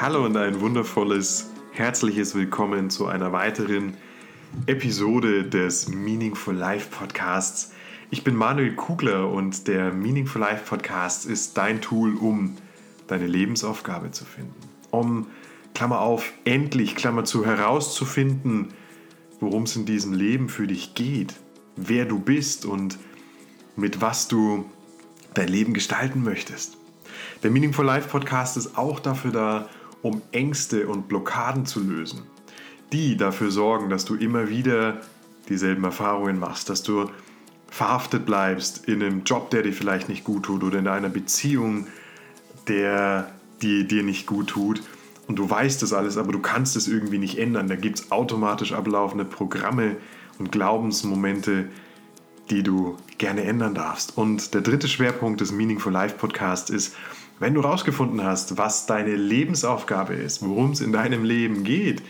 [0.00, 3.96] Hallo und ein wundervolles, herzliches Willkommen zu einer weiteren
[4.66, 7.72] Episode des Meaningful Life Podcasts.
[8.08, 12.54] Ich bin Manuel Kugler und der Meaningful Life Podcast ist dein Tool, um
[13.08, 14.54] deine Lebensaufgabe zu finden.
[14.92, 15.26] Um,
[15.74, 18.68] Klammer auf, endlich, Klammer zu, herauszufinden,
[19.40, 21.34] worum es in diesem Leben für dich geht,
[21.74, 23.00] wer du bist und
[23.74, 24.64] mit was du
[25.34, 26.76] dein Leben gestalten möchtest.
[27.42, 29.68] Der Meaningful Life Podcast ist auch dafür da,
[30.02, 32.22] um Ängste und Blockaden zu lösen,
[32.92, 35.00] die dafür sorgen, dass du immer wieder
[35.48, 37.10] dieselben Erfahrungen machst, dass du
[37.68, 41.86] verhaftet bleibst in einem Job, der dir vielleicht nicht gut tut oder in einer Beziehung,
[42.66, 43.32] der
[43.62, 44.82] die dir nicht gut tut.
[45.26, 47.68] Und du weißt das alles, aber du kannst es irgendwie nicht ändern.
[47.68, 49.96] Da gibt es automatisch ablaufende Programme
[50.38, 51.68] und Glaubensmomente,
[52.50, 54.16] die du gerne ändern darfst.
[54.16, 56.94] Und der dritte Schwerpunkt des Meaningful Life Podcasts ist,
[57.38, 62.02] wenn du herausgefunden hast, was deine Lebensaufgabe ist, worum es in deinem Leben geht,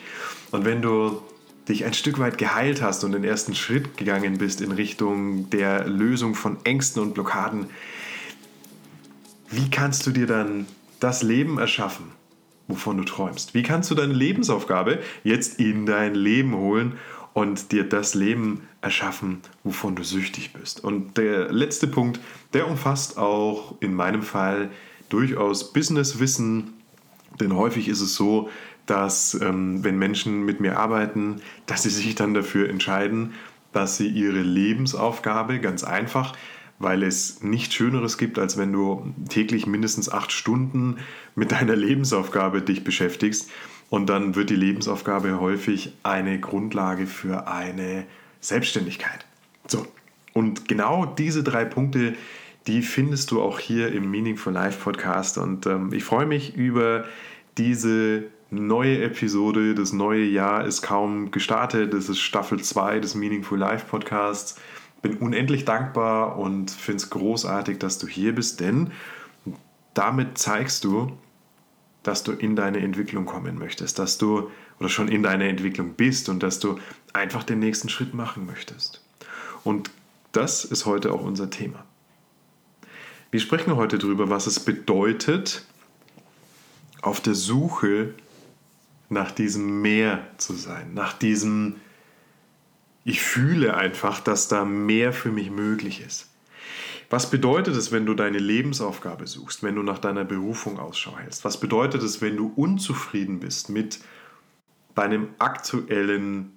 [0.51, 1.23] und wenn du
[1.69, 5.87] dich ein Stück weit geheilt hast und den ersten Schritt gegangen bist in Richtung der
[5.87, 7.67] Lösung von Ängsten und Blockaden,
[9.51, 10.67] wie kannst du dir dann
[11.01, 12.07] das Leben erschaffen,
[12.67, 13.55] wovon du träumst?
[13.55, 16.95] Wie kannst du deine Lebensaufgabe jetzt in dein Leben holen
[17.35, 20.83] und dir das Leben erschaffen, wovon du süchtig bist?
[20.83, 22.21] Und der letzte Punkt,
[22.53, 24.71] der umfasst auch in meinem Fall
[25.09, 26.75] durchaus Businesswissen,
[27.41, 28.49] denn häufig ist es so,
[28.87, 33.35] dass ähm, wenn Menschen mit mir arbeiten, dass sie sich dann dafür entscheiden,
[33.73, 36.35] dass sie ihre Lebensaufgabe ganz einfach,
[36.79, 40.97] weil es nichts Schöneres gibt, als wenn du täglich mindestens acht Stunden
[41.35, 43.51] mit deiner Lebensaufgabe dich beschäftigst.
[43.91, 48.05] Und dann wird die Lebensaufgabe häufig eine Grundlage für eine
[48.41, 49.27] Selbstständigkeit.
[49.67, 49.87] So,
[50.35, 52.15] und genau diese drei Punkte,
[52.69, 55.39] die findest du auch hier im Meaningful Life Podcast.
[55.39, 57.07] Und ähm, ich freue mich über
[57.57, 59.75] diese neue Episode.
[59.75, 61.95] Das neue Jahr ist kaum gestartet.
[61.95, 64.61] Das ist Staffel 2 des Meaningful Life Podcasts.
[65.01, 68.91] Bin unendlich dankbar und finde es großartig, dass du hier bist, denn
[69.95, 71.13] damit zeigst du,
[72.03, 76.29] dass du in deine Entwicklung kommen möchtest, dass du oder schon in deiner Entwicklung bist
[76.29, 76.79] und dass du
[77.13, 79.03] einfach den nächsten Schritt machen möchtest.
[79.65, 79.91] Und
[80.33, 81.85] das ist heute auch unser Thema.
[83.31, 85.67] Wir sprechen heute darüber, was es bedeutet,
[87.03, 88.15] auf der Suche
[89.11, 91.77] nach diesem Meer zu sein, nach diesem,
[93.05, 96.31] ich fühle einfach, dass da mehr für mich möglich ist.
[97.11, 101.45] Was bedeutet es, wenn du deine Lebensaufgabe suchst, wenn du nach deiner Berufung Ausschau hältst?
[101.45, 104.01] Was bedeutet es, wenn du unzufrieden bist mit
[104.95, 106.53] deinem aktuellen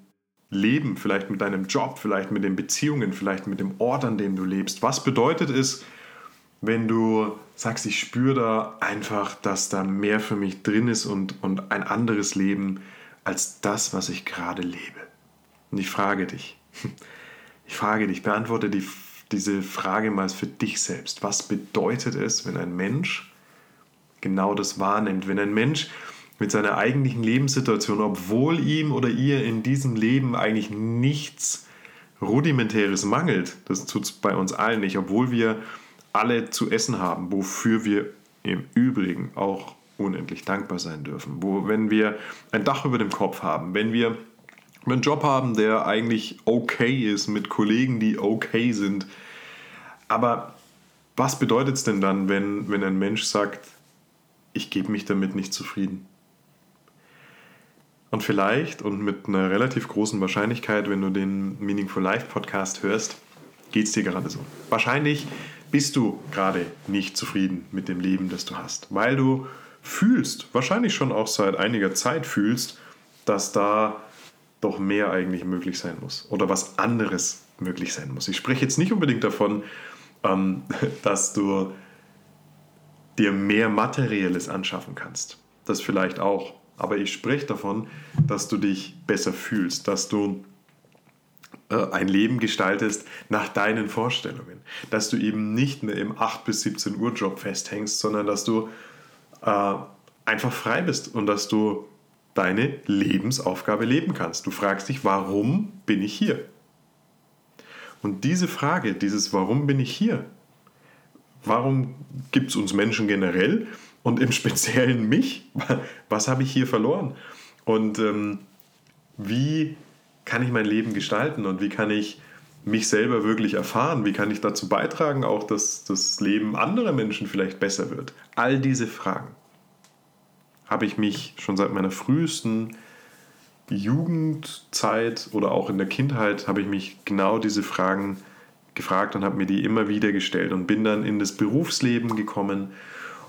[0.49, 4.37] Leben, vielleicht mit deinem Job, vielleicht mit den Beziehungen, vielleicht mit dem Ort, an dem
[4.37, 4.81] du lebst?
[4.81, 5.83] Was bedeutet es,
[6.61, 11.43] wenn du sagst, ich spüre da einfach, dass da mehr für mich drin ist und,
[11.43, 12.81] und ein anderes Leben
[13.23, 15.01] als das, was ich gerade lebe.
[15.71, 16.57] Und ich frage dich,
[17.65, 18.83] ich frage dich, beantworte die,
[19.31, 21.23] diese Frage mal für dich selbst.
[21.23, 23.31] Was bedeutet es, wenn ein Mensch
[24.21, 25.27] genau das wahrnimmt?
[25.27, 25.89] Wenn ein Mensch
[26.37, 31.67] mit seiner eigentlichen Lebenssituation, obwohl ihm oder ihr in diesem Leben eigentlich nichts
[32.21, 35.61] Rudimentäres mangelt, das tut es bei uns allen nicht, obwohl wir
[36.13, 38.09] alle zu essen haben, wofür wir
[38.43, 41.37] im Übrigen auch unendlich dankbar sein dürfen.
[41.41, 42.17] Wo, wenn wir
[42.51, 44.17] ein Dach über dem Kopf haben, wenn wir
[44.85, 49.05] einen Job haben, der eigentlich okay ist, mit Kollegen, die okay sind.
[50.07, 50.55] Aber
[51.15, 53.67] was bedeutet es denn dann, wenn, wenn ein Mensch sagt,
[54.53, 56.07] ich gebe mich damit nicht zufrieden?
[58.09, 63.15] Und vielleicht und mit einer relativ großen Wahrscheinlichkeit, wenn du den Meaningful Life Podcast hörst,
[63.71, 64.39] geht es dir gerade so.
[64.69, 65.27] Wahrscheinlich
[65.71, 69.47] bist du gerade nicht zufrieden mit dem Leben, das du hast, weil du
[69.81, 72.77] fühlst, wahrscheinlich schon auch seit einiger Zeit fühlst,
[73.25, 74.01] dass da
[74.59, 78.27] doch mehr eigentlich möglich sein muss oder was anderes möglich sein muss.
[78.27, 79.63] Ich spreche jetzt nicht unbedingt davon,
[80.23, 80.63] ähm,
[81.03, 81.73] dass du
[83.17, 85.37] dir mehr Materielles anschaffen kannst.
[85.65, 86.53] Das vielleicht auch.
[86.77, 87.87] Aber ich spreche davon,
[88.25, 90.43] dass du dich besser fühlst, dass du
[91.71, 94.61] ein Leben gestaltest nach deinen Vorstellungen.
[94.89, 98.69] Dass du eben nicht mehr im 8 bis 17 Uhr Job festhängst, sondern dass du
[99.41, 99.73] äh,
[100.25, 101.85] einfach frei bist und dass du
[102.33, 104.45] deine Lebensaufgabe leben kannst.
[104.45, 106.45] Du fragst dich, warum bin ich hier?
[108.01, 110.25] Und diese Frage, dieses Warum bin ich hier?
[111.43, 111.95] Warum
[112.31, 113.67] gibt es uns Menschen generell
[114.03, 115.49] und im Speziellen mich?
[116.09, 117.15] Was habe ich hier verloren?
[117.65, 118.39] Und ähm,
[119.17, 119.75] wie
[120.31, 122.21] kann ich mein Leben gestalten und wie kann ich
[122.63, 124.05] mich selber wirklich erfahren?
[124.05, 128.13] Wie kann ich dazu beitragen, auch dass das Leben anderer Menschen vielleicht besser wird?
[128.37, 129.27] All diese Fragen
[130.67, 132.77] habe ich mich schon seit meiner frühesten
[133.69, 138.15] Jugendzeit oder auch in der Kindheit habe ich mich genau diese Fragen
[138.73, 142.71] gefragt und habe mir die immer wieder gestellt und bin dann in das Berufsleben gekommen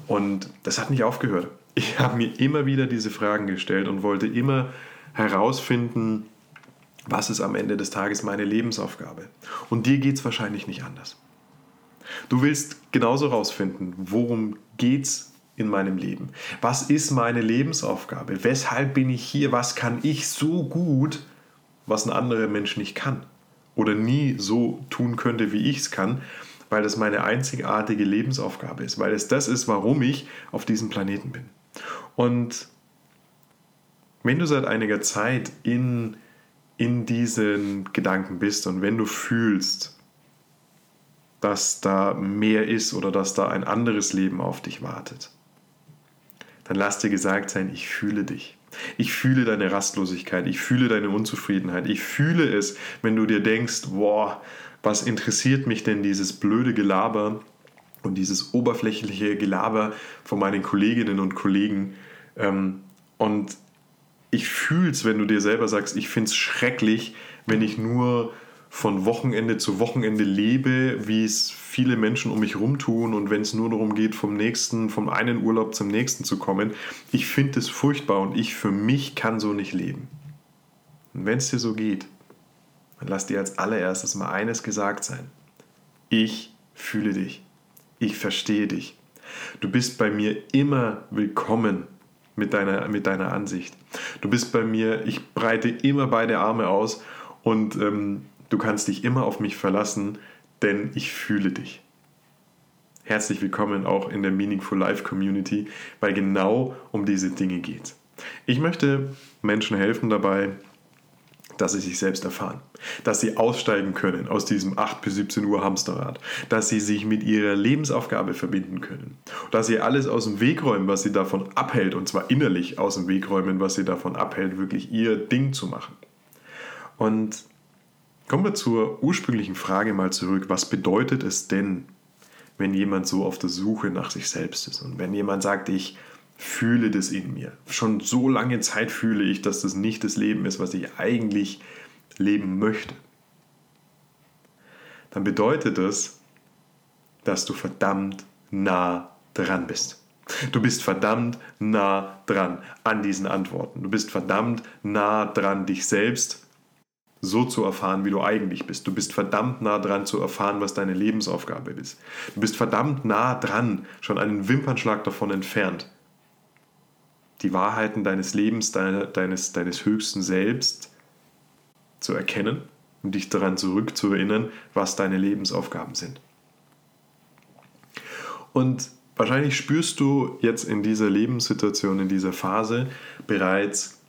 [0.07, 1.49] und das hat nicht aufgehört.
[1.75, 4.69] Ich habe mir immer wieder diese Fragen gestellt und wollte immer
[5.15, 6.29] herausfinden,
[7.07, 9.29] was ist am Ende des Tages meine Lebensaufgabe.
[9.71, 11.17] Und dir geht es wahrscheinlich nicht anders.
[12.29, 16.31] Du willst genauso herausfinden, worum geht es in meinem Leben?
[16.61, 18.45] Was ist meine Lebensaufgabe?
[18.45, 19.53] Weshalb bin ich hier?
[19.53, 21.25] Was kann ich so gut,
[21.87, 23.25] was ein anderer Mensch nicht kann?
[23.75, 26.21] Oder nie so tun könnte, wie ich es kann,
[26.69, 31.31] weil das meine einzigartige Lebensaufgabe ist, weil es das ist, warum ich auf diesem Planeten
[31.31, 31.45] bin.
[32.17, 32.69] Und
[34.23, 36.17] wenn du seit einiger Zeit in,
[36.83, 39.97] in diesen Gedanken bist und wenn du fühlst,
[41.41, 45.31] dass da mehr ist oder dass da ein anderes Leben auf dich wartet,
[46.65, 48.59] dann lass dir gesagt sein, ich fühle dich.
[48.97, 53.83] Ich fühle deine Rastlosigkeit, ich fühle deine Unzufriedenheit, ich fühle es, wenn du dir denkst,
[53.91, 54.43] boah,
[54.83, 57.43] was interessiert mich denn dieses blöde Gelaber
[58.03, 59.93] und dieses oberflächliche Gelaber
[60.25, 61.95] von meinen Kolleginnen und Kollegen.
[62.37, 62.81] Ähm,
[63.19, 63.57] und
[64.33, 67.15] ich fühle es, wenn du dir selber sagst, ich finde es schrecklich,
[67.47, 68.33] wenn ich nur
[68.71, 73.43] von Wochenende zu Wochenende lebe, wie es viele Menschen um mich herum tun und wenn
[73.43, 76.73] es nur darum geht, vom nächsten, vom einen Urlaub zum nächsten zu kommen.
[77.13, 80.09] Ich finde es furchtbar und ich für mich kann so nicht leben.
[81.13, 82.07] Und wenn es dir so geht,
[83.01, 85.31] dann lass dir als allererstes mal eines gesagt sein.
[86.09, 87.45] Ich fühle dich.
[87.99, 88.97] Ich verstehe dich.
[89.61, 91.87] Du bist bei mir immer willkommen
[92.43, 93.75] mit deiner, mit deiner Ansicht.
[94.21, 97.03] Du bist bei mir, ich breite immer beide Arme aus
[97.43, 98.23] und ähm,
[98.53, 100.19] Du kannst dich immer auf mich verlassen,
[100.61, 101.81] denn ich fühle dich.
[103.03, 105.69] Herzlich willkommen auch in der Meaningful Life Community,
[106.01, 107.95] weil genau um diese Dinge geht.
[108.45, 110.51] Ich möchte Menschen helfen dabei,
[111.59, 112.61] dass sie sich selbst erfahren,
[113.05, 116.19] dass sie aussteigen können aus diesem 8 bis 17 Uhr Hamsterrad,
[116.49, 119.19] dass sie sich mit ihrer Lebensaufgabe verbinden können,
[119.51, 122.95] dass sie alles aus dem Weg räumen, was sie davon abhält, und zwar innerlich aus
[122.95, 125.97] dem Weg räumen, was sie davon abhält, wirklich ihr Ding zu machen.
[126.97, 127.45] Und
[128.33, 130.45] Kommen wir zur ursprünglichen Frage mal zurück.
[130.49, 131.85] Was bedeutet es denn,
[132.57, 134.81] wenn jemand so auf der Suche nach sich selbst ist?
[134.81, 135.99] Und wenn jemand sagt, ich
[136.43, 137.53] fühle das in mir.
[137.67, 141.61] Schon so lange Zeit fühle ich, dass das nicht das Leben ist, was ich eigentlich
[142.19, 142.95] leben möchte.
[145.11, 146.19] Dann bedeutet das,
[147.25, 150.03] dass du verdammt nah dran bist.
[150.51, 153.83] Du bist verdammt nah dran an diesen Antworten.
[153.83, 156.47] Du bist verdammt nah dran, dich selbst
[157.21, 158.87] so zu erfahren, wie du eigentlich bist.
[158.87, 162.01] Du bist verdammt nah dran zu erfahren, was deine Lebensaufgabe ist.
[162.35, 165.89] Du bist verdammt nah dran, schon einen Wimpernschlag davon entfernt,
[167.43, 170.93] die Wahrheiten deines Lebens, deine, deines, deines höchsten Selbst
[172.01, 172.63] zu erkennen
[173.03, 176.21] und dich daran zurückzuerinnern, was deine Lebensaufgaben sind.
[178.53, 182.89] Und wahrscheinlich spürst du jetzt in dieser Lebenssituation, in dieser Phase
[183.27, 184.01] bereits,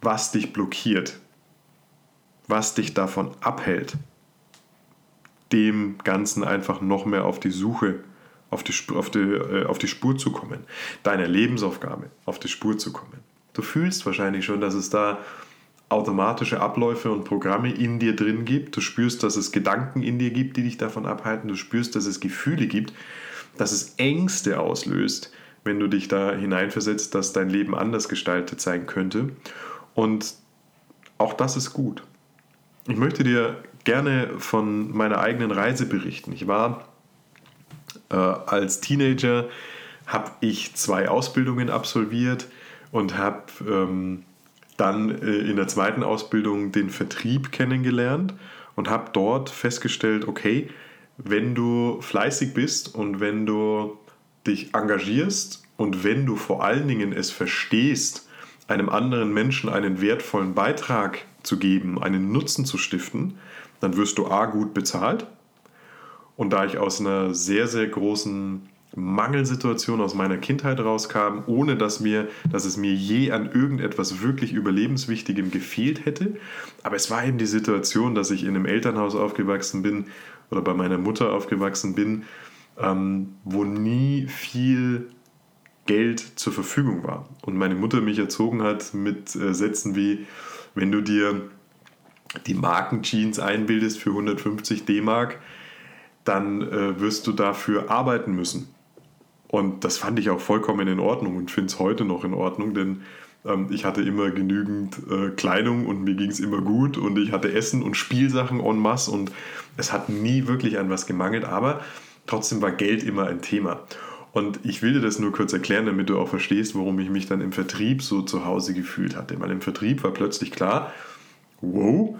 [0.00, 1.18] was dich blockiert,
[2.46, 3.94] was dich davon abhält,
[5.52, 8.00] dem Ganzen einfach noch mehr auf die Suche,
[8.50, 10.60] auf die, auf die, äh, auf die Spur zu kommen,
[11.02, 13.20] deiner Lebensaufgabe auf die Spur zu kommen.
[13.52, 15.18] Du fühlst wahrscheinlich schon, dass es da
[15.88, 18.76] automatische Abläufe und Programme in dir drin gibt.
[18.76, 21.48] Du spürst, dass es Gedanken in dir gibt, die dich davon abhalten.
[21.48, 22.92] Du spürst, dass es Gefühle gibt,
[23.56, 25.32] dass es Ängste auslöst,
[25.62, 29.30] wenn du dich da hineinversetzt, dass dein Leben anders gestaltet sein könnte.
[29.94, 30.34] Und
[31.18, 32.02] auch das ist gut.
[32.88, 36.32] Ich möchte dir gerne von meiner eigenen Reise berichten.
[36.32, 36.88] Ich war
[38.10, 39.48] äh, als Teenager,
[40.06, 42.46] habe ich zwei Ausbildungen absolviert
[42.92, 44.24] und habe ähm,
[44.76, 48.34] dann äh, in der zweiten Ausbildung den Vertrieb kennengelernt
[48.76, 50.68] und habe dort festgestellt, okay,
[51.16, 53.98] wenn du fleißig bist und wenn du
[54.46, 58.28] dich engagierst und wenn du vor allen Dingen es verstehst,
[58.66, 63.38] einem anderen Menschen einen wertvollen Beitrag zu geben, einen Nutzen zu stiften,
[63.80, 65.26] dann wirst du A gut bezahlt.
[66.36, 72.00] Und da ich aus einer sehr, sehr großen Mangelsituation aus meiner Kindheit rauskam, ohne dass,
[72.00, 76.36] mir, dass es mir je an irgendetwas wirklich Überlebenswichtigem gefehlt hätte.
[76.82, 80.06] Aber es war eben die Situation, dass ich in einem Elternhaus aufgewachsen bin
[80.50, 82.24] oder bei meiner Mutter aufgewachsen bin,
[82.78, 85.08] ähm, wo nie viel
[85.86, 87.28] Geld zur Verfügung war.
[87.42, 90.26] Und meine Mutter mich erzogen hat mit äh, Sätzen wie,
[90.74, 91.50] wenn du dir
[92.46, 95.38] die Markenjeans einbildest für 150 D-Mark,
[96.24, 98.68] dann äh, wirst du dafür arbeiten müssen.
[99.48, 102.74] Und das fand ich auch vollkommen in Ordnung und finde es heute noch in Ordnung,
[102.74, 103.02] denn
[103.44, 107.30] ähm, ich hatte immer genügend äh, Kleidung und mir ging es immer gut und ich
[107.30, 109.30] hatte Essen und Spielsachen en masse und
[109.76, 111.82] es hat nie wirklich an was gemangelt, aber
[112.26, 113.80] trotzdem war Geld immer ein Thema.
[114.32, 117.26] Und ich will dir das nur kurz erklären, damit du auch verstehst, warum ich mich
[117.26, 119.38] dann im Vertrieb so zu Hause gefühlt hatte.
[119.38, 120.92] Weil im Vertrieb war plötzlich klar,
[121.60, 122.16] wow,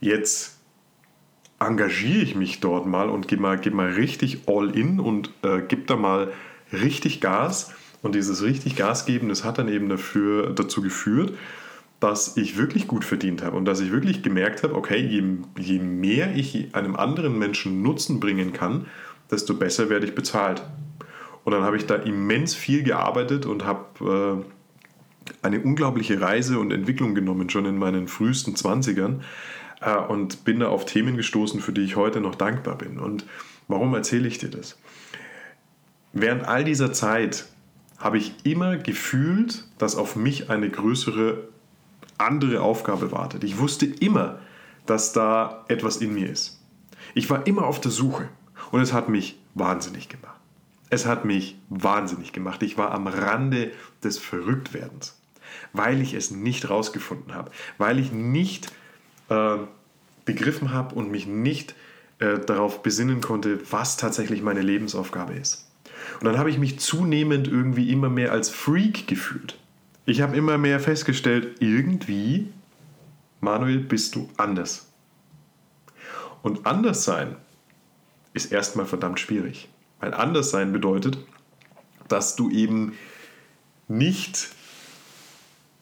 [0.00, 0.55] jetzt
[1.58, 5.62] engagiere ich mich dort mal und gebe mal, geb mal richtig all in und äh,
[5.62, 6.32] gebe da mal
[6.72, 7.72] richtig Gas.
[8.02, 11.32] Und dieses richtig Gas geben, das hat dann eben dafür, dazu geführt,
[11.98, 15.22] dass ich wirklich gut verdient habe und dass ich wirklich gemerkt habe, okay, je,
[15.58, 18.86] je mehr ich einem anderen Menschen Nutzen bringen kann,
[19.30, 20.62] desto besser werde ich bezahlt.
[21.44, 26.72] Und dann habe ich da immens viel gearbeitet und habe äh, eine unglaubliche Reise und
[26.72, 29.20] Entwicklung genommen, schon in meinen frühesten 20ern.
[29.80, 32.98] Äh, und bin da auf Themen gestoßen, für die ich heute noch dankbar bin.
[32.98, 33.26] Und
[33.68, 34.78] warum erzähle ich dir das?
[36.12, 37.46] Während all dieser Zeit
[37.98, 41.48] habe ich immer gefühlt, dass auf mich eine größere,
[42.18, 43.44] andere Aufgabe wartet.
[43.44, 44.38] Ich wusste immer,
[44.86, 46.60] dass da etwas in mir ist.
[47.14, 48.28] Ich war immer auf der Suche
[48.70, 50.38] und es hat mich wahnsinnig gemacht.
[50.88, 52.62] Es hat mich wahnsinnig gemacht.
[52.62, 53.72] Ich war am Rande
[54.04, 55.20] des Verrücktwerdens,
[55.72, 58.70] weil ich es nicht rausgefunden habe, weil ich nicht
[59.28, 59.56] äh,
[60.24, 61.74] begriffen habe und mich nicht
[62.18, 65.70] äh, darauf besinnen konnte, was tatsächlich meine Lebensaufgabe ist.
[66.20, 69.58] Und dann habe ich mich zunehmend irgendwie immer mehr als Freak gefühlt.
[70.04, 72.52] Ich habe immer mehr festgestellt, irgendwie,
[73.40, 74.86] Manuel, bist du anders.
[76.42, 77.36] Und anders sein
[78.34, 79.68] ist erstmal verdammt schwierig.
[80.00, 81.18] Weil anders sein bedeutet,
[82.08, 82.92] dass du eben
[83.88, 84.48] nicht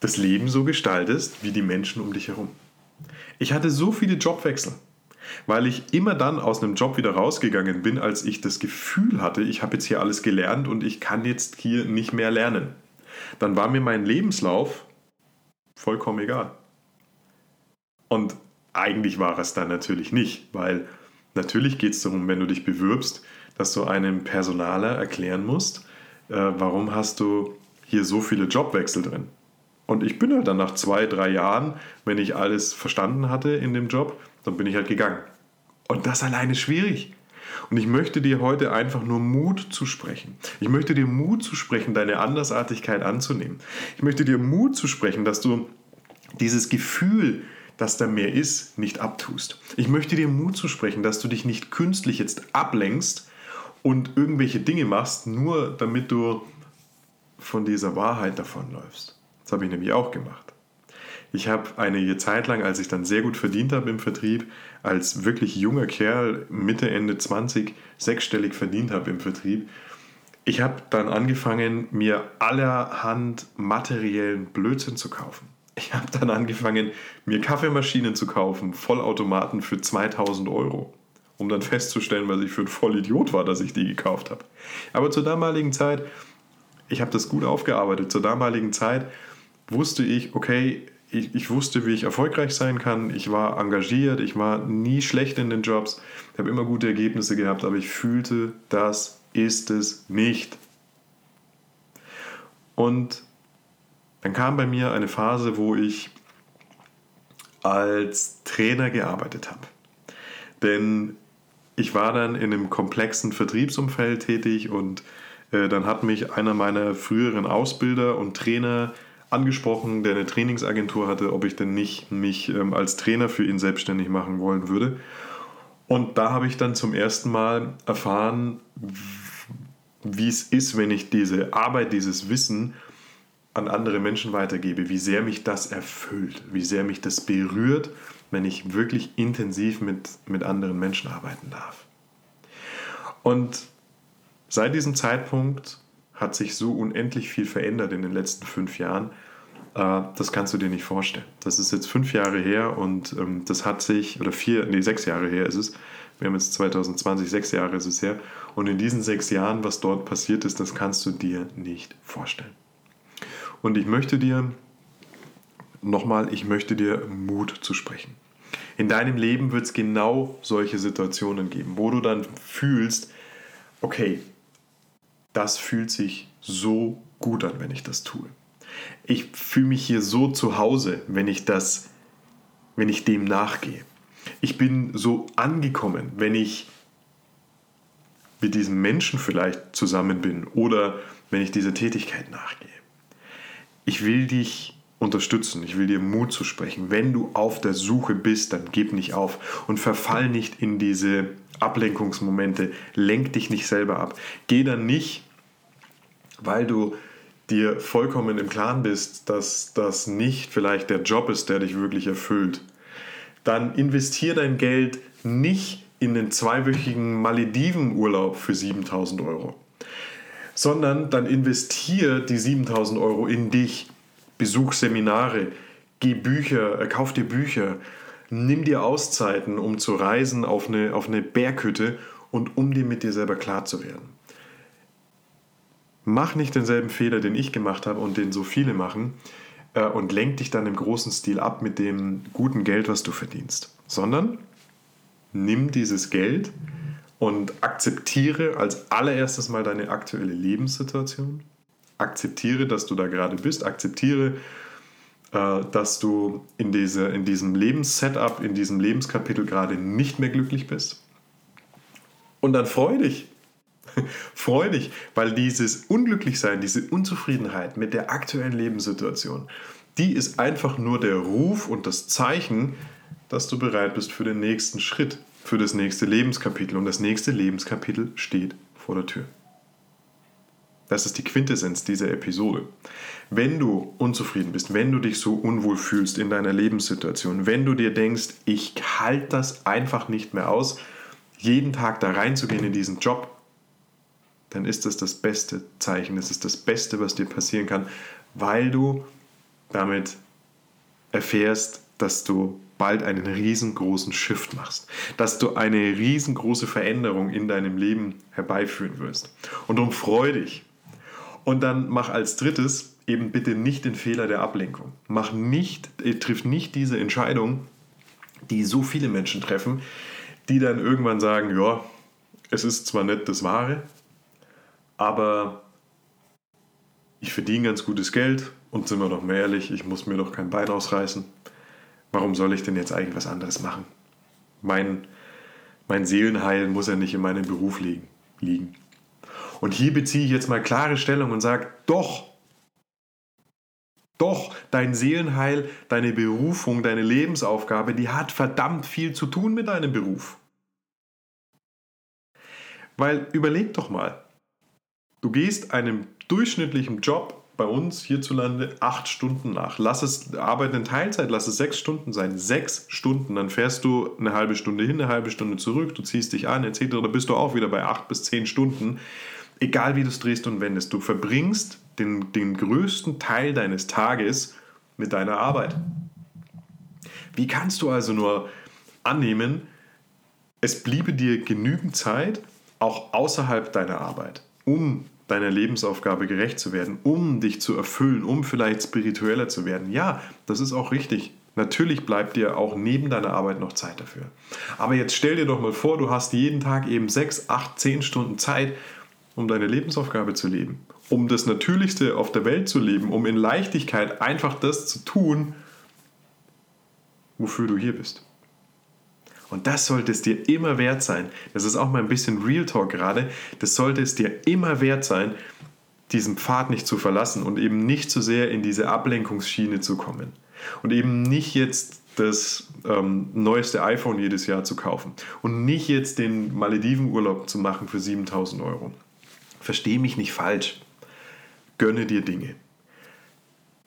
[0.01, 2.49] das Leben so gestaltest wie die Menschen um dich herum.
[3.38, 4.73] Ich hatte so viele Jobwechsel,
[5.47, 9.43] weil ich immer dann aus einem Job wieder rausgegangen bin, als ich das Gefühl hatte,
[9.43, 12.75] ich habe jetzt hier alles gelernt und ich kann jetzt hier nicht mehr lernen.
[13.38, 14.85] Dann war mir mein Lebenslauf
[15.76, 16.53] vollkommen egal.
[18.09, 18.37] Und
[18.73, 20.87] eigentlich war es dann natürlich nicht, weil
[21.35, 23.25] natürlich geht es darum, wenn du dich bewirbst,
[23.57, 25.85] dass du einem Personaler erklären musst,
[26.29, 29.29] äh, warum hast du hier so viele Jobwechsel drin.
[29.87, 31.75] Und ich bin halt dann nach zwei, drei Jahren,
[32.05, 35.19] wenn ich alles verstanden hatte in dem Job, dann bin ich halt gegangen.
[35.88, 37.14] Und das alleine ist schwierig.
[37.71, 40.37] Und ich möchte dir heute einfach nur Mut zu sprechen.
[40.61, 43.59] Ich möchte dir Mut zu sprechen, deine Andersartigkeit anzunehmen.
[43.97, 45.69] Ich möchte dir Mut zu sprechen, dass du
[46.41, 47.43] dieses Gefühl,
[47.76, 49.61] dass da mehr ist, nicht abtust.
[49.76, 53.29] Ich möchte dir Mut zu sprechen, dass du dich nicht künstlich jetzt ablenkst
[53.83, 56.43] und irgendwelche Dinge machst, nur damit du
[57.38, 59.13] von dieser Wahrheit davonläufst.
[59.45, 60.53] Das habe ich nämlich auch gemacht.
[61.33, 64.51] Ich habe eine Zeit lang, als ich dann sehr gut verdient habe im Vertrieb,
[64.83, 69.69] als wirklich junger Kerl, Mitte, Ende 20, sechsstellig verdient habe im Vertrieb,
[70.45, 75.49] ich habe dann angefangen, mir allerhand materiellen Blödsinn zu kaufen.
[75.75, 76.93] Ich habe dann angefangen,
[77.25, 80.93] mir Kaffeemaschinen zu kaufen, Vollautomaten für 2000 Euro
[81.37, 84.45] um dann festzustellen, was ich für ein Vollidiot war, dass ich die gekauft habe.
[84.93, 86.05] Aber zur damaligen Zeit,
[86.89, 89.07] ich habe das gut aufgearbeitet, zur damaligen Zeit
[89.68, 93.14] wusste ich, okay, ich, ich, wusste, wie ich erfolgreich sein kann.
[93.14, 96.00] Ich war engagiert, ich war nie schlecht in den Jobs,
[96.33, 100.59] ich habe immer gute Ergebnisse gehabt, aber ich fühlte, das ist es nicht.
[102.75, 103.23] Und
[104.23, 106.11] dann kam bei mir eine Phase, wo ich
[107.62, 109.66] als Trainer gearbeitet habe.
[110.62, 111.16] Denn
[111.76, 115.02] ich war dann in einem komplexen Vertriebsumfeld tätig und
[115.50, 118.92] äh, dann hat mich einer meiner früheren Ausbilder und Trainer
[119.35, 123.59] angesprochen, der eine Trainingsagentur hatte, ob ich denn nicht mich ähm, als Trainer für ihn
[123.59, 124.99] selbstständig machen wollen würde.
[125.87, 128.61] Und da habe ich dann zum ersten Mal erfahren,
[130.03, 132.75] wie es ist, wenn ich diese Arbeit, dieses Wissen
[133.53, 137.91] an andere Menschen weitergebe, wie sehr mich das erfüllt, wie sehr mich das berührt
[138.35, 141.87] wenn ich wirklich intensiv mit, mit anderen Menschen arbeiten darf.
[143.23, 143.62] Und
[144.49, 145.79] seit diesem Zeitpunkt
[146.14, 149.11] hat sich so unendlich viel verändert in den letzten fünf Jahren.
[149.75, 151.26] Äh, das kannst du dir nicht vorstellen.
[151.40, 155.04] Das ist jetzt fünf Jahre her und ähm, das hat sich, oder vier, nee, sechs
[155.04, 155.75] Jahre her ist es.
[156.18, 158.21] Wir haben jetzt 2020, sechs Jahre ist es her.
[158.54, 162.52] Und in diesen sechs Jahren, was dort passiert ist, das kannst du dir nicht vorstellen.
[163.62, 164.52] Und ich möchte dir
[165.83, 168.14] nochmal, ich möchte dir Mut zu sprechen.
[168.76, 173.11] In deinem Leben wird es genau solche Situationen geben, wo du dann fühlst,
[173.80, 174.21] okay,
[175.35, 178.29] das fühlt sich so gut an, wenn ich das tue.
[179.05, 181.91] Ich fühle mich hier so zu Hause, wenn ich das,
[182.76, 183.85] wenn ich dem nachgehe.
[184.41, 186.69] Ich bin so angekommen, wenn ich
[188.41, 190.99] mit diesem Menschen vielleicht zusammen bin oder
[191.31, 192.69] wenn ich dieser Tätigkeit nachgehe.
[193.85, 196.91] Ich will dich unterstützen, ich will dir Mut zu sprechen.
[196.91, 201.29] Wenn du auf der Suche bist, dann gib nicht auf und verfall nicht in diese
[201.61, 204.19] Ablenkungsmomente, lenk dich nicht selber ab.
[204.47, 205.23] Geh dann nicht,
[206.41, 206.97] weil du
[207.51, 212.07] dir vollkommen im Klaren bist, dass das nicht vielleicht der Job ist, der dich wirklich
[212.07, 212.63] erfüllt,
[213.45, 219.55] dann investier dein Geld nicht in den zweiwöchigen Malediven-Urlaub für 7000 Euro,
[220.55, 223.89] sondern dann investier die 7000 Euro in dich.
[224.38, 225.49] Besuch Seminare,
[226.00, 227.76] geh Bücher, äh, kauf dir Bücher,
[228.31, 231.99] nimm dir Auszeiten, um zu reisen auf eine, auf eine Berghütte
[232.31, 234.14] und um dir mit dir selber klar zu werden.
[236.05, 239.14] Mach nicht denselben Fehler, den ich gemacht habe und den so viele machen
[239.75, 243.12] äh, und lenk dich dann im großen Stil ab mit dem guten Geld, was du
[243.12, 244.38] verdienst, sondern
[245.33, 246.50] nimm dieses Geld
[247.19, 251.43] und akzeptiere als allererstes mal deine aktuelle Lebenssituation.
[251.99, 253.65] Akzeptiere, dass du da gerade bist.
[253.65, 254.35] Akzeptiere,
[255.33, 260.67] äh, dass du in, diese, in diesem Lebenssetup, in diesem Lebenskapitel gerade nicht mehr glücklich
[260.67, 261.03] bist.
[262.41, 263.29] Und dann freu dich
[264.35, 269.49] Freu dich, weil dieses Unglücklichsein, diese Unzufriedenheit mit der aktuellen Lebenssituation,
[269.99, 272.75] die ist einfach nur der Ruf und das Zeichen,
[273.29, 276.77] dass du bereit bist für den nächsten Schritt, für das nächste Lebenskapitel.
[276.77, 279.25] Und das nächste Lebenskapitel steht vor der Tür.
[280.88, 282.69] Das ist die Quintessenz dieser Episode.
[283.31, 287.75] Wenn du unzufrieden bist, wenn du dich so unwohl fühlst in deiner Lebenssituation, wenn du
[287.75, 290.79] dir denkst, ich halte das einfach nicht mehr aus,
[291.38, 293.31] jeden Tag da reinzugehen in diesen Job,
[294.50, 297.88] dann ist das das beste Zeichen, das ist das Beste, was dir passieren kann,
[298.35, 299.05] weil du
[299.71, 300.17] damit
[301.12, 304.87] erfährst, dass du bald einen riesengroßen Shift machst,
[305.17, 309.35] dass du eine riesengroße Veränderung in deinem Leben herbeiführen wirst.
[309.67, 310.64] Und darum freu dich.
[311.45, 314.93] Und dann mach als drittes eben bitte nicht den Fehler der Ablenkung.
[315.09, 317.66] Mach nicht, äh, triff nicht diese Entscheidung,
[318.51, 319.83] die so viele Menschen treffen,
[320.49, 321.85] die dann irgendwann sagen, ja,
[322.51, 323.83] es ist zwar nicht das Wahre,
[324.97, 325.62] aber
[327.21, 330.33] ich verdiene ganz gutes Geld und sind wir doch mal ehrlich, ich muss mir doch
[330.33, 331.25] kein Bein ausreißen.
[332.12, 333.85] Warum soll ich denn jetzt eigentlich was anderes machen?
[334.62, 335.07] Mein,
[335.88, 338.77] mein Seelenheil muss ja nicht in meinem Beruf liegen.
[339.64, 342.35] Und hier beziehe ich jetzt mal klare Stellung und sage, doch,
[344.18, 349.90] doch, dein Seelenheil, deine Berufung, deine Lebensaufgabe, die hat verdammt viel zu tun mit deinem
[349.90, 350.37] Beruf.
[352.98, 354.24] Weil überleg doch mal,
[355.24, 359.79] Du gehst einem durchschnittlichen Job bei uns hierzulande acht Stunden nach.
[359.79, 362.37] Lass es arbeiten in Teilzeit, lass es sechs Stunden sein.
[362.37, 366.35] Sechs Stunden, dann fährst du eine halbe Stunde hin, eine halbe Stunde zurück, du ziehst
[366.35, 366.88] dich an, etc.
[366.90, 369.00] Da bist du auch wieder bei acht bis zehn Stunden.
[369.61, 374.55] Egal wie du es drehst und wendest, du verbringst den, den größten Teil deines Tages
[374.97, 375.77] mit deiner Arbeit.
[377.35, 378.49] Wie kannst du also nur
[379.03, 379.62] annehmen,
[380.61, 382.40] es bliebe dir genügend Zeit,
[382.79, 388.45] auch außerhalb deiner Arbeit, um deiner Lebensaufgabe gerecht zu werden, um dich zu erfüllen, um
[388.45, 389.90] vielleicht spiritueller zu werden.
[389.90, 391.33] Ja, das ist auch richtig.
[391.57, 394.25] Natürlich bleibt dir auch neben deiner Arbeit noch Zeit dafür.
[394.77, 398.03] Aber jetzt stell dir doch mal vor, du hast jeden Tag eben sechs, acht, zehn
[398.03, 398.75] Stunden Zeit,
[399.37, 403.37] um deine Lebensaufgabe zu leben, um das Natürlichste auf der Welt zu leben, um in
[403.37, 405.55] Leichtigkeit einfach das zu tun,
[407.38, 408.25] wofür du hier bist.
[409.51, 411.29] Und das sollte es dir immer wert sein.
[411.53, 413.31] Das ist auch mal ein bisschen Real Talk gerade.
[413.59, 415.35] Das sollte es dir immer wert sein,
[416.12, 420.33] diesen Pfad nicht zu verlassen und eben nicht zu sehr in diese Ablenkungsschiene zu kommen.
[420.83, 426.18] Und eben nicht jetzt das ähm, neueste iPhone jedes Jahr zu kaufen und nicht jetzt
[426.18, 428.92] den Maledivenurlaub zu machen für 7000 Euro.
[429.64, 430.81] Versteh mich nicht falsch.
[431.79, 432.55] Gönne dir Dinge.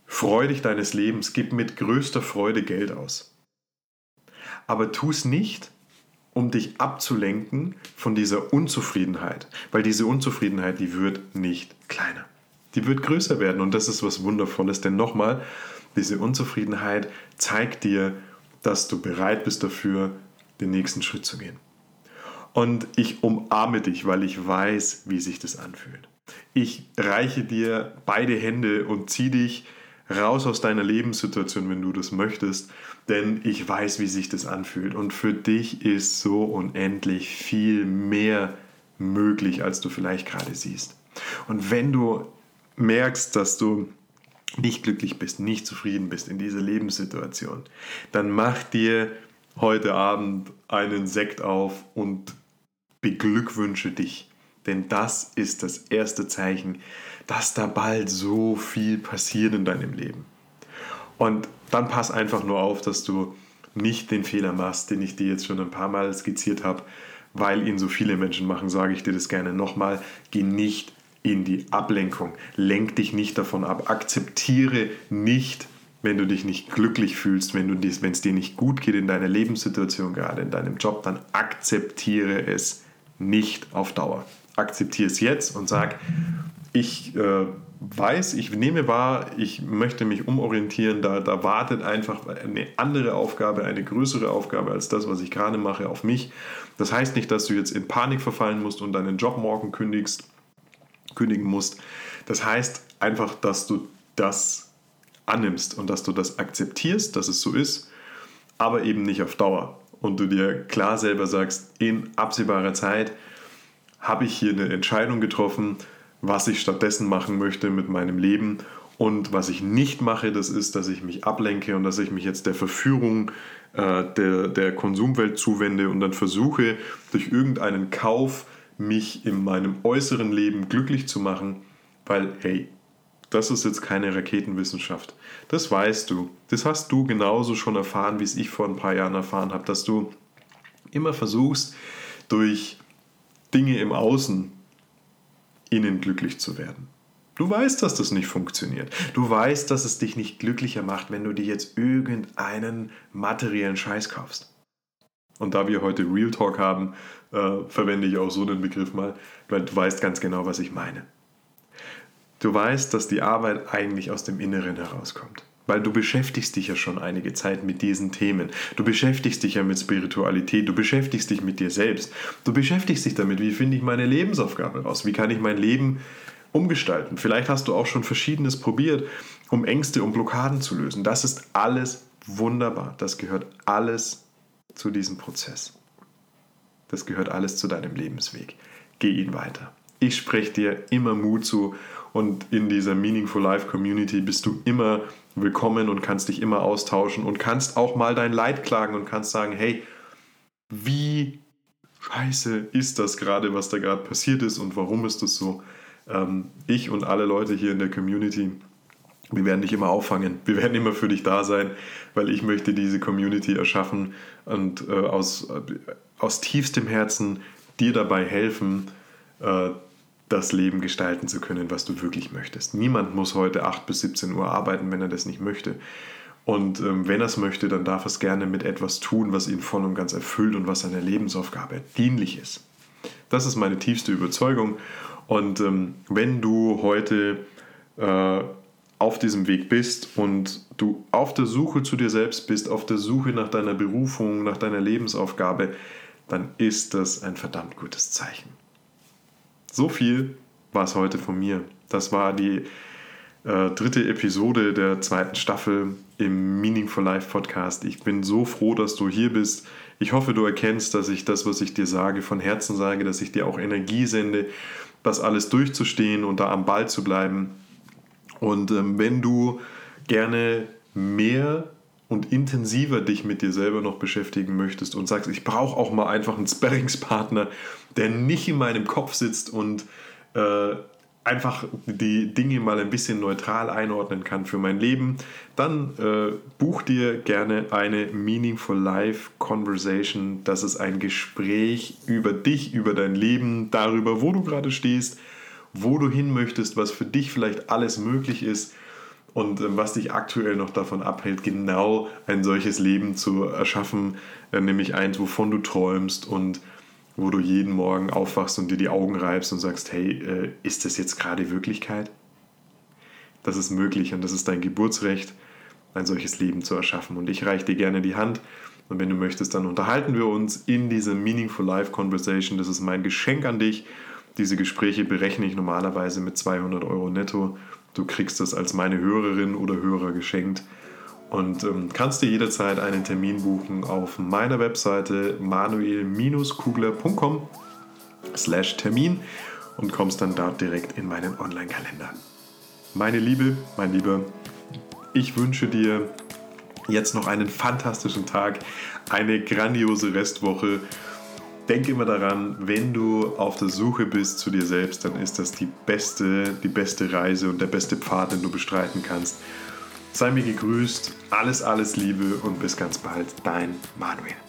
[0.05, 3.37] Freu dich deines Lebens, gib mit größter Freude Geld aus
[4.67, 5.71] aber tu es nicht,
[6.33, 12.25] um dich abzulenken von dieser Unzufriedenheit, weil diese Unzufriedenheit, die wird nicht kleiner.
[12.75, 15.43] Die wird größer werden und das ist was Wundervolles, denn nochmal,
[15.95, 18.13] diese Unzufriedenheit zeigt dir,
[18.61, 20.11] dass du bereit bist dafür,
[20.59, 21.57] den nächsten Schritt zu gehen.
[22.57, 26.09] Und ich umarme dich, weil ich weiß, wie sich das anfühlt.
[26.55, 29.65] Ich reiche dir beide Hände und ziehe dich
[30.09, 32.71] raus aus deiner Lebenssituation, wenn du das möchtest,
[33.09, 34.95] denn ich weiß, wie sich das anfühlt.
[34.95, 38.57] Und für dich ist so unendlich viel mehr
[38.97, 40.95] möglich, als du vielleicht gerade siehst.
[41.47, 42.25] Und wenn du
[42.75, 43.87] merkst, dass du
[44.57, 47.65] nicht glücklich bist, nicht zufrieden bist in dieser Lebenssituation,
[48.11, 49.11] dann mach dir
[49.57, 52.33] heute Abend einen Sekt auf und
[53.01, 54.29] beglückwünsche dich
[54.65, 56.81] Denn das ist das erste Zeichen,
[57.25, 60.25] dass da bald so viel passiert in deinem Leben.
[61.17, 63.35] Und dann pass einfach nur auf, dass du
[63.75, 66.83] nicht den Fehler machst, den ich dir jetzt schon ein paar Mal skizziert habe,
[67.33, 70.01] weil ihn so viele Menschen machen, sage ich dir das gerne nochmal.
[70.31, 72.33] Geh nicht in die Ablenkung.
[72.55, 73.89] Lenk dich nicht davon ab.
[73.89, 75.67] Akzeptiere nicht,
[76.01, 80.13] wenn du dich nicht glücklich fühlst, wenn es dir nicht gut geht in deiner Lebenssituation,
[80.13, 82.83] gerade in deinem Job, dann akzeptiere es
[83.19, 84.25] nicht auf Dauer.
[84.55, 85.99] Akzeptiere es jetzt und sag,
[86.73, 87.45] ich äh,
[87.79, 93.63] weiß, ich nehme wahr, ich möchte mich umorientieren, da, da wartet einfach eine andere Aufgabe,
[93.65, 96.31] eine größere Aufgabe als das, was ich gerade mache, auf mich.
[96.77, 100.27] Das heißt nicht, dass du jetzt in Panik verfallen musst und deinen Job morgen kündigst,
[101.15, 101.79] kündigen musst.
[102.25, 104.71] Das heißt einfach, dass du das
[105.25, 107.89] annimmst und dass du das akzeptierst, dass es so ist,
[108.57, 109.79] aber eben nicht auf Dauer.
[110.01, 113.13] Und du dir klar selber sagst, in absehbarer Zeit
[113.99, 115.77] habe ich hier eine Entscheidung getroffen,
[116.21, 118.59] was ich stattdessen machen möchte mit meinem Leben.
[118.97, 122.23] Und was ich nicht mache, das ist, dass ich mich ablenke und dass ich mich
[122.23, 123.31] jetzt der Verführung
[123.73, 126.77] äh, der, der Konsumwelt zuwende und dann versuche,
[127.11, 128.45] durch irgendeinen Kauf
[128.79, 131.57] mich in meinem äußeren Leben glücklich zu machen,
[132.05, 132.69] weil, hey,
[133.29, 135.15] das ist jetzt keine Raketenwissenschaft.
[135.49, 136.29] Das weißt du.
[136.49, 139.65] Das hast du genauso schon erfahren, wie es ich vor ein paar Jahren erfahren habe,
[139.65, 140.11] dass du
[140.91, 141.75] immer versuchst,
[142.29, 142.77] durch
[143.53, 144.51] Dinge im Außen
[145.69, 146.87] innen glücklich zu werden.
[147.35, 148.91] Du weißt, dass das nicht funktioniert.
[149.13, 154.09] Du weißt, dass es dich nicht glücklicher macht, wenn du dir jetzt irgendeinen materiellen Scheiß
[154.09, 154.53] kaufst.
[155.37, 156.95] Und da wir heute Real Talk haben,
[157.31, 159.13] äh, verwende ich auch so einen Begriff mal,
[159.49, 161.05] weil du weißt ganz genau, was ich meine.
[162.39, 165.43] Du weißt, dass die Arbeit eigentlich aus dem Inneren herauskommt.
[165.65, 168.51] Weil du beschäftigst dich ja schon einige Zeit mit diesen Themen.
[168.77, 172.13] Du beschäftigst dich ja mit Spiritualität, du beschäftigst dich mit dir selbst.
[172.45, 175.05] Du beschäftigst dich damit, wie finde ich meine Lebensaufgabe raus?
[175.05, 175.99] Wie kann ich mein Leben
[176.53, 177.17] umgestalten?
[177.17, 179.09] Vielleicht hast du auch schon verschiedenes probiert,
[179.49, 181.03] um Ängste, um Blockaden zu lösen.
[181.03, 182.95] Das ist alles wunderbar.
[182.97, 184.23] Das gehört alles
[184.73, 185.73] zu diesem Prozess.
[186.87, 188.55] Das gehört alles zu deinem Lebensweg.
[188.99, 189.73] Geh ihn weiter.
[189.99, 191.75] Ich spreche dir immer Mut zu
[192.17, 195.01] und in dieser Meaningful Life Community bist du immer
[195.35, 199.29] willkommen und kannst dich immer austauschen und kannst auch mal dein Leid klagen und kannst
[199.29, 199.83] sagen, hey,
[200.69, 201.37] wie
[202.01, 205.61] scheiße ist das gerade, was da gerade passiert ist und warum ist das so?
[206.07, 208.49] Ähm, ich und alle Leute hier in der Community,
[209.29, 211.69] wir werden dich immer auffangen, wir werden immer für dich da sein,
[212.15, 215.61] weil ich möchte diese Community erschaffen und äh, aus, äh,
[216.17, 217.41] aus tiefstem Herzen
[217.79, 218.87] dir dabei helfen,
[219.39, 219.69] äh,
[220.29, 222.73] das Leben gestalten zu können, was du wirklich möchtest.
[222.73, 225.75] Niemand muss heute 8 bis 17 Uhr arbeiten, wenn er das nicht möchte.
[226.45, 229.47] Und ähm, wenn er es möchte, dann darf er es gerne mit etwas tun, was
[229.47, 232.61] ihn voll und ganz erfüllt und was seiner Lebensaufgabe dienlich ist.
[233.29, 234.77] Das ist meine tiefste Überzeugung.
[235.27, 237.45] Und ähm, wenn du heute
[237.97, 238.43] äh,
[238.99, 242.97] auf diesem Weg bist und du auf der Suche zu dir selbst bist, auf der
[242.97, 245.73] Suche nach deiner Berufung, nach deiner Lebensaufgabe,
[246.27, 248.49] dann ist das ein verdammt gutes Zeichen.
[249.77, 250.35] So viel
[250.73, 251.63] war es heute von mir.
[251.87, 252.63] Das war die
[253.43, 257.85] äh, dritte Episode der zweiten Staffel im Meaning for Life Podcast.
[257.85, 259.67] Ich bin so froh, dass du hier bist.
[259.99, 263.21] Ich hoffe, du erkennst, dass ich das, was ich dir sage, von Herzen sage, dass
[263.21, 264.47] ich dir auch Energie sende,
[265.03, 267.51] das alles durchzustehen und da am Ball zu bleiben.
[268.39, 269.61] Und ähm, wenn du
[270.07, 271.69] gerne mehr
[272.09, 276.07] und intensiver dich mit dir selber noch beschäftigen möchtest und sagst, ich brauche auch mal
[276.07, 277.47] einfach einen Sparringspartner,
[277.97, 279.83] der nicht in meinem Kopf sitzt und
[280.33, 280.75] äh,
[281.25, 285.17] einfach die Dinge mal ein bisschen neutral einordnen kann für mein Leben,
[285.57, 290.45] dann äh, buch dir gerne eine Meaningful Life Conversation.
[290.45, 295.19] Das ist ein Gespräch über dich, über dein Leben, darüber, wo du gerade stehst,
[295.73, 298.73] wo du hin möchtest, was für dich vielleicht alles möglich ist
[299.37, 304.15] und äh, was dich aktuell noch davon abhält, genau ein solches Leben zu erschaffen,
[304.51, 306.59] äh, nämlich eins, wovon du träumst und
[307.15, 310.85] wo du jeden Morgen aufwachst und dir die Augen reibst und sagst, hey, äh, ist
[310.85, 312.09] das jetzt gerade Wirklichkeit?
[313.43, 315.33] Das ist möglich und das ist dein Geburtsrecht,
[315.93, 317.15] ein solches Leben zu erschaffen.
[317.15, 318.41] Und ich reiche dir gerne die Hand.
[318.89, 322.57] Und wenn du möchtest, dann unterhalten wir uns in dieser Meaningful Life Conversation.
[322.57, 323.85] Das ist mein Geschenk an dich.
[324.39, 327.57] Diese Gespräche berechne ich normalerweise mit 200 Euro netto.
[327.97, 330.61] Du kriegst das als meine Hörerin oder Hörer geschenkt
[331.31, 337.47] und ähm, kannst dir jederzeit einen Termin buchen auf meiner Webseite manuel-kugler.com
[338.35, 339.21] slash Termin
[339.77, 342.13] und kommst dann dort direkt in meinen Online-Kalender.
[342.93, 344.19] Meine Liebe, mein Lieber,
[345.13, 346.07] ich wünsche dir
[346.87, 348.59] jetzt noch einen fantastischen Tag,
[349.09, 350.81] eine grandiose Restwoche
[351.67, 355.51] denke immer daran, wenn du auf der Suche bist zu dir selbst, dann ist das
[355.51, 359.37] die beste, die beste Reise und der beste Pfad, den du bestreiten kannst.
[360.13, 364.46] Sei mir gegrüßt, alles, alles Liebe und bis ganz bald, dein Manuel.